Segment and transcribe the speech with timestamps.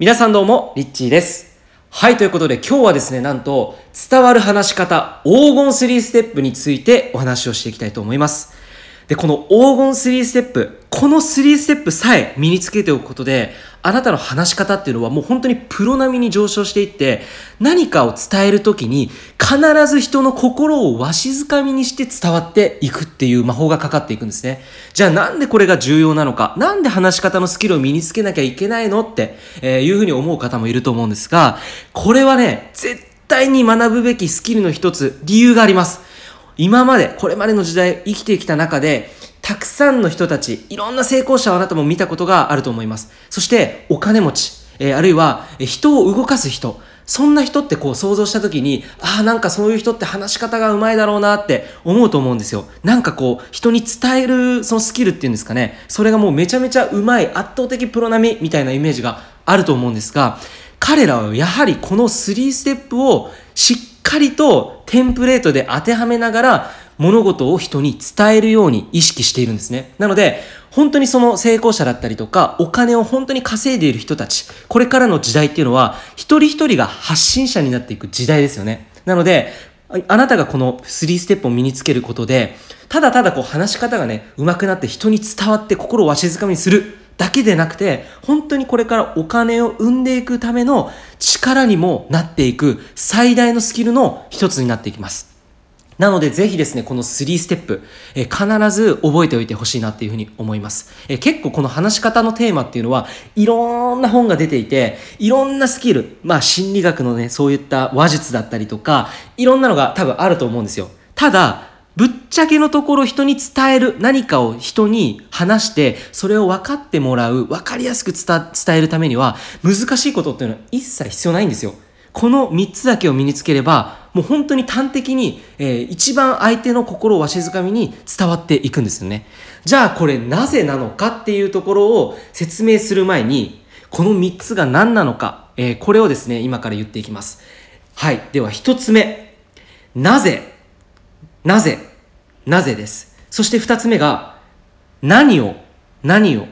[0.00, 1.58] 皆さんどうも、リッチーです。
[1.90, 3.76] はい、ということで今日はですね、なんと、
[4.08, 8.52] 伝わる話し方、黄金3ステップについてお話をしていきたいと思います。
[9.08, 17.22] で、この黄金3ステップ、この3ステップさえ身につけておくことで、あなたの話し方っていうのはもう本当にプロ並みに上昇していって、
[17.58, 24.60] 何かを伝えるときに必ず人の心をわしづかみにして伝わっていくっていう魔法がかかっていくんですね。
[24.92, 31.56] じゃあなんでこれが重要なのか、なんで話し方のスキルを身につけなきゃいけないのって、えいうふうに思う方もいると思うんですが、
[31.94, 36.07] これはね、絶対に学ぶべきスキルの一つ、理由があります。
[36.58, 39.10] 今まで、これまでの時代生きてきた中で、
[39.42, 43.12] たくさんの人たち、いろんな成功者をあなたも見たことがあると思います。
[43.30, 52.66] そして、お金持ち、えーあるいは、え人を動かす人、そんな人ってこう想像した時に、ああ、なんかそういう人って話し方がうまいだろうなって思うと思うんですよ。
[52.82, 60.38] なんかこう、人に伝えるそのスキルっていうんですかね、それがもうめちゃめちゃうまい、圧倒的プロ並みみたいなイメージがあると思うんですが、
[60.80, 69.92] 彼らはやはりこの3ステップをしっかりとテンプレートで当てはめながら物事を人に伝えるように意識しているんですね。
[69.98, 78.88] なので、本当にその成功者だったりとか、お金を本当に稼いでいる人たち、これからの時代っていうのは、一人一人が発信者になっていく時代ですよね。
[79.04, 79.52] なので、
[80.08, 82.56] あなたがこの3ステップを身につけることで、
[82.88, 95.36] ただただこう話し方がね、上手くなって人に伝わって心をわしづかみにするだけでなくて、本当にこれからお金を生んでいくための力にもなっていく最大のスキルの一つになっていきます。
[95.98, 97.82] なので、ぜひですね、この3ステップ、
[98.14, 100.92] え必ず覚えておいてほしいなっていうふうに思います。
[101.08, 110.88] え結構この話し方のテーマっていうのは、いろんな本が出ていて、いろんなスキル、まあ心理学のね、そういった話術だったりとか、いろんなのが多分あると思うんですよ。
[111.16, 111.67] ただ、
[111.98, 121.74] ぶっちゃけのところ人に伝える何かを人に話してそれを分かってもらう分かりやすく伝えるためには難しいことっていうのは一切必要ないんですよ。
[122.12, 129.26] この3つだけを身につければもう本当に端的に、えー一番相手の心をわしづかみに伝わっていくんですよね。
[129.64, 137.42] じゃあこれなぜなのかっていうところを説明する前にこの3つが何なのか、えーこれをですね今から言っていきます。
[137.96, 138.20] はい。
[138.30, 139.34] では1つ目。
[139.96, 140.57] なぜ
[141.44, 141.78] なぜ
[142.46, 143.16] なぜです。
[143.30, 144.38] そして二つ目が、
[145.02, 145.54] 何を、
[146.02, 146.46] 何を、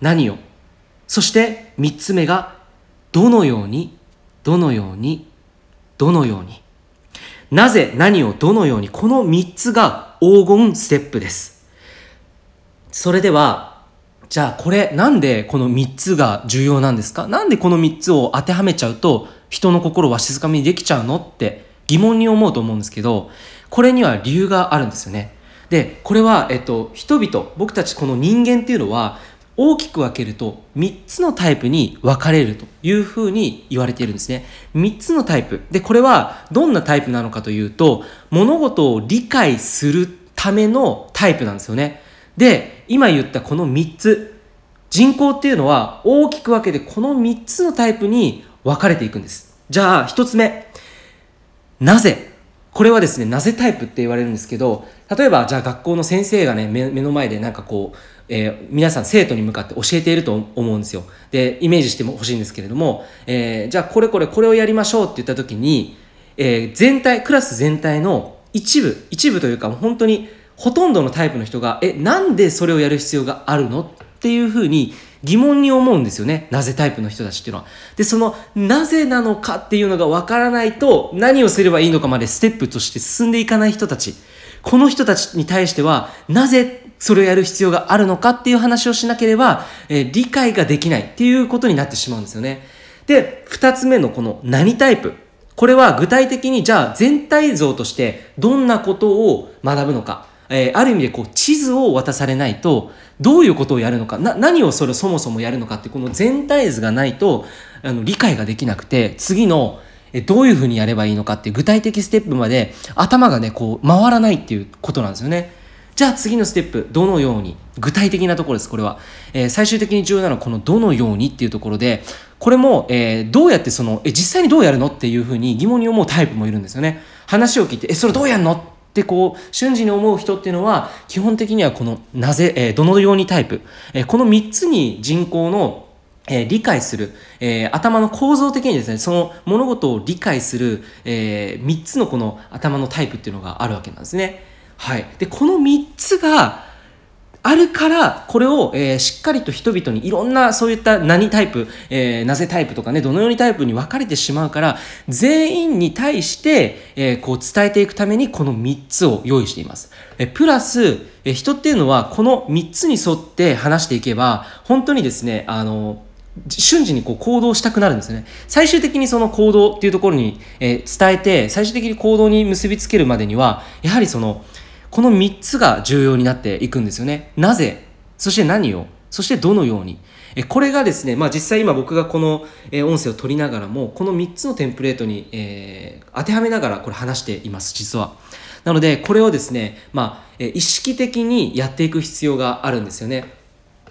[0.00, 0.36] 何を。
[1.06, 2.56] そして三つ目が、
[3.10, 3.98] どのように、
[4.44, 5.28] どのように、
[5.98, 6.62] どのように。
[7.50, 8.88] なぜ、何を、どのように。
[8.88, 11.66] この三つが黄金ステップです。
[12.92, 13.72] それでは、
[14.28, 17.26] じゃあこれなんでこの3つが重要なんですか？
[17.26, 21.18] なんでこの3つを当てはめちゃうと人の心をわしづかにできちゃうの？
[21.18, 23.30] って疑問に思うと思うんですけど
[23.68, 25.34] これには理由があるんですよね。
[25.68, 29.18] でこれは、えっと、人々僕たちこの人間っていうのは
[29.58, 34.46] 大きく分けると3つのタイプに分かれるというふうに言われているんですね。
[34.74, 35.60] 3つのタイプ。
[35.70, 42.00] で、これはどんなタイプなのかというと物事を理解するためのタイプなんですよね。
[42.38, 44.40] で、今言ったこの3つ、
[44.88, 49.54] 人口っていうのは大きく分けてこの3つのタイプに分かれていくんです。
[49.68, 50.70] じゃあ、1つ目。
[51.82, 52.32] なぜ
[52.72, 57.98] これはですね、なぜタイプって言われるんですけど、例えば、じゃあ学校の先生がね、目の前でなんかこう、
[58.30, 61.04] えー皆さん生徒に向かって教えていると思うんですよ。
[61.30, 65.98] で、イメージしてもほしいんですけれども、えーじゃあこれこれこれをやりましょうって言った時に、
[66.38, 73.90] えー全体、クラス全体の一部、一部というか本当にほとんどのタイプの人が、え、なんでそれをやる必要があるの
[74.22, 74.94] っていうふうに
[75.24, 76.46] 疑問に思うんですよね。
[76.52, 77.66] なぜタイプの人たちっていうのは。
[77.96, 84.14] で、その、なぜなのかっていうのがわからないと、何をすればいいのかまでステップとして進んでいかない人たち。
[84.62, 92.64] この人たちに対しては、なぜそれをやる必要があるのかっていう話をしなければ、えー理解ができないっていうことになってしまうんですよね。
[93.08, 95.14] で、二つ目のこの何タイプ。
[95.56, 100.26] これは具体的にじゃあ全体像としてどんなことを学ぶのか。
[100.52, 107.44] えーある意味でこう地図を渡されないとどういうことをやるのかな何をそれをそもそもやるのかってこの全体図がないと
[107.82, 109.80] あの理解ができなくて次の
[110.26, 115.52] どういうふうにやればいいのかっていう具体的ステップまで頭がねこう回らないっていうことなんですよね。
[115.94, 117.56] じゃあ次のステップどのように？
[117.78, 118.98] 具体的なところですこれは、
[119.34, 122.02] えー最終的に重要なのはこのどのようにっていうところで
[122.38, 127.02] これも、えーどうやってそのえ実際にどうやるのっていうふうに疑問に思うタイプもいるんですよね。
[127.26, 128.71] 話を聞いてえそれどうやるの？
[128.92, 133.62] ってこう瞬時に思う人っていうのは基本的にはこのなぜ、えーどのようにタイプ、
[133.94, 135.88] えーこの3つに人口の
[136.28, 144.44] えー理解する、えー頭の構造的にですね、その物事を理解する、え3つのこの頭のタイプっていうのがあるわけなんですね。
[144.76, 145.06] はい。
[145.18, 146.71] で、この3つが、
[147.44, 154.78] あるからこれを、えー、しっかりと人々にいろんなそういった何タイプ、えー、なぜタイプとかねどのようにタイプに分かれてしまうから
[155.08, 159.90] 全員に対して、えー、こう伝えていくためにこの3つを用意しています。
[160.18, 166.02] えプラス、え人っていうのはこの3つに沿って話していけば本当にですねあの
[166.48, 168.24] 瞬時にこう行動したくなるんですね。
[168.48, 174.42] 最終的にその行動っていうところに、え、伝えて、最終的に行動に結びつけるまでには、やはりその、
[174.92, 177.32] この3つが重要になっていくんですよね。
[177.36, 177.82] なぜ？
[178.18, 178.86] そして何を？
[179.10, 179.98] そしてどのように？
[180.36, 182.46] えこれがですね、まあ、実際今僕がこの、
[182.84, 188.14] 音声を取りながらも、この3つのテンプレートに、えー、当てはめながらこれ話しています、実は。
[188.64, 193.32] なので、これをですね、まあ、意識的にやっていく必要があるんですよね。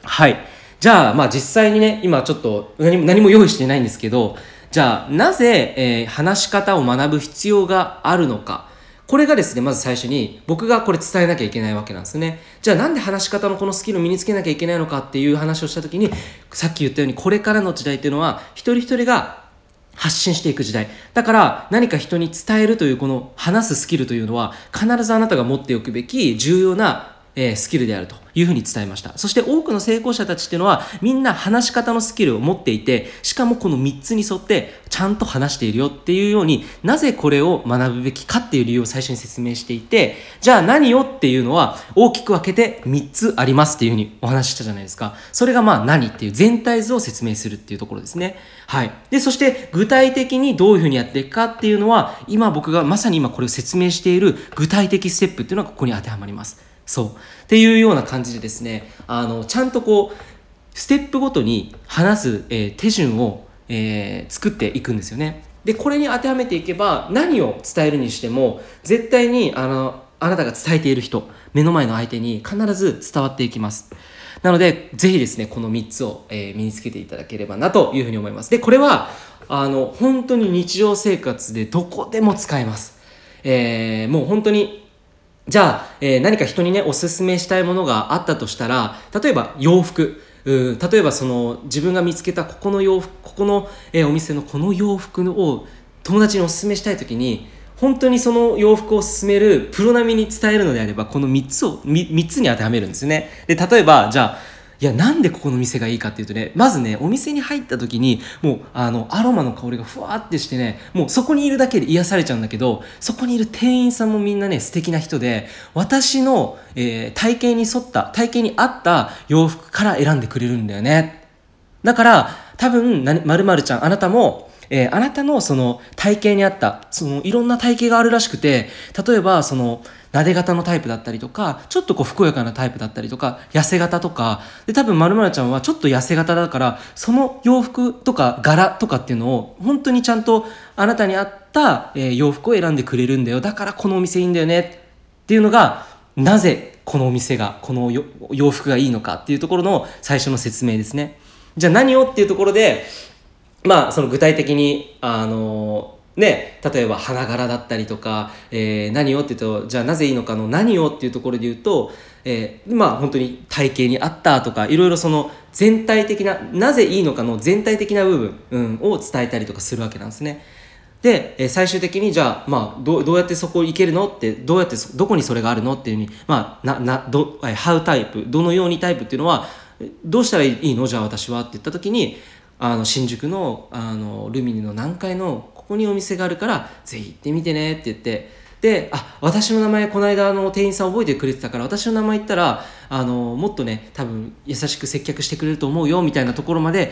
[0.03, 0.37] はい。
[0.79, 4.35] じゃあ、まあ実際にね、今ちょっと何も何も用意してないんですけど、
[4.71, 8.70] じゃあ、なぜ、えー、話し方を学ぶ必要があるのか？
[9.11, 12.39] これがですね、まず最初に僕がこれ伝えなきゃいけないわけなんですね。
[12.61, 16.09] じゃあなんで話し方のこのスキルを身につけなきゃいけないのかっていう話をした時に、
[16.53, 19.43] さっき言ったようにこれからの時代っていうのは一人一人が
[19.95, 20.87] 発信していく時代。
[21.13, 29.17] だから何か人に伝えるというこの話すスキルというのは必ずあなたが持っておくべき重要なえー、スキルであるというふうに伝えました。
[29.17, 45.15] そして多くの成功者たちっていうのはみんな話し方のスキルを持っていて、しかもこの3つに沿ってちゃんと話しているよっていうようになぜこれを学ぶべきかっていう理由を最初に説明していて、じゃあ何をっていうのは大きく分けて3つありますっていうふうにお話ししたじゃないですか。
[45.31, 48.37] それがまあ何っていう全体図を説明するっていうところですね。
[48.67, 48.91] はい。
[49.09, 56.70] で、そして具体的にどういうふうにやっていくかっていうのは今僕がまさに今これを説明している具体的ステップっていうのがここに当てはまります。
[56.91, 57.07] そう。
[57.07, 57.09] っ
[57.47, 65.45] ていうような感じでですね、あの、ちゃんとこう、ステップごとに話す、えー、手順を、えー、作っていくんですよね。
[65.63, 73.89] で、これに当てはめていけば、何を伝えるにしても、絶対に、あの、あなたが伝えている人、目の前の相手に必ず伝わっていきます。
[74.41, 78.51] なので、ぜひですね、この3つを、えー、身につけていただければなというふうに思います。
[78.51, 79.07] で、これは、
[79.47, 82.99] あの、本当に日常生活でどこでも使えます。
[83.45, 84.80] えー、もう本当に
[85.47, 90.21] じゃあ、えー、何か人にね、おすすめしたいものがあったとしたら、例えば洋服。
[90.43, 95.67] うん例えばその自分が見つけたここの洋服、ここの、えー、お店のこの洋服を
[96.03, 97.47] 友達におすすめしたい時に、
[97.81, 103.29] 本当にその洋服を勧めるプロ並みに伝えるのであれば、この3つを、3, つに当てはめるんですね。
[103.47, 104.37] で、例えば、じゃあ、
[104.81, 121.27] いや、なんでここの店がいいかっていうとね、まずね、お店に入った時に、もう、あの、アロマの香りがふわってしてね、もうそこにいるだけで癒されちゃうんだけど、そこにいる店員さんもみんなね、素敵な人で、私の、えー、体型に沿った、体型に合った洋服から選んでくれるんだよね。
[121.83, 128.69] だから、多分、まるまるちゃん、あなたも、えー、あなたのその体型に合った、そのいろんな体型があるらしくて、
[129.05, 143.39] 例えばその、撫で型のタイプだったりとか、ちょっとこう、ふくよかなタイプだったりとか、痩せ型とか、で、多分、まるまるちゃんはちょっと痩せ型だから、その洋服とか柄とかっていうのを、本当にちゃんとあなたに合った、え、洋服を選んでくれるんだよ。
[143.39, 144.59] だからこのお店いいんだよね。
[144.59, 145.85] っていうのが、
[146.17, 147.91] なぜこのお店が、この
[148.31, 151.19] 洋服がいいのかっていうところの最初の説明ですね。
[151.55, 152.03] じゃあ何を？
[152.03, 152.85] っていうところで、
[153.63, 161.91] まあ、その具体的に、あのね、例えば花柄だったりとか、えー、何をって言うとじゃあなぜいいのかの何をっていうところで言うと、
[162.23, 170.45] えー、まあ本当に体型に合ったとかいろいろその全体的ななぜいいのかの全体的な部分、うん、を伝えたりとかするわけなんですね。
[171.01, 174.07] で、えー、最終的にじゃあ、まあ、どどうやってそこ行けるの？
[174.07, 175.73] ってどうやってどこにそれがあるの？
[175.73, 179.47] っていうふうに、まあ、ななど How タイプどのようにタイプっていうのは
[180.05, 180.85] どうしたらいいの？
[180.85, 181.41] じゃあ私は？
[181.41, 182.17] って言った時に
[182.59, 188.29] あの新宿のあのルミネの何階のこにお店があるからぜひ行ってみてねって言って
[188.61, 196.91] であ私の名前この間の店員さん覚えてくれてたから私の名前言ったらあのもっとね多分優しく接客してくれると思うよみたいなところまで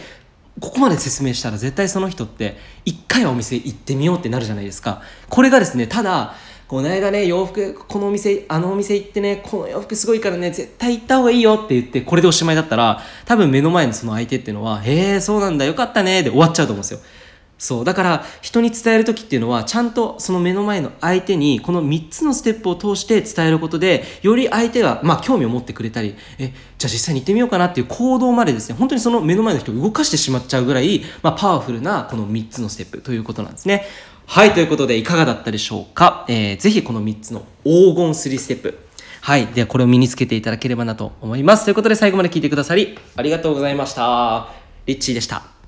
[0.60, 6.36] ここまで説明したら絶対その人って一回はお店行ってみようってなるじゃないですかこれがですねただ
[6.70, 17.00] この間ね、洋服、このお店、あのお店行ってね、この洋服すごいからね、絶対行った方がいいよって言って、これでおしまいだったら、多分目の前のその相手っていうのは、へえ、そうなんだ、よかったね、で終わっちゃうと思うんですよ。
[17.60, 17.86] そう。
[17.86, 33.86] だから、人に伝える時っていうのは、ちゃんとその目の前の相手に、この3つのステップを通して伝えることで、より相手が、まあ、興味を持ってくれたり、え、じゃあ実際に行ってみようかなっていう行動までですね、本当にその目の前の人を動かしてしまっちゃうぐらい、まあ、パワフルな、この3つのステップということなんですね。
[34.26, 38.80] はい、ということでいかがだったでしょうか、えー、ぜひこの3つの黄金3ステップ。
[39.22, 39.48] はい。
[39.48, 41.66] ではこれを身につけていただければなと思います。
[41.66, 44.50] ということで最後まで聞いてくださりありがとうございました。
[44.86, 45.50] リッチーでした。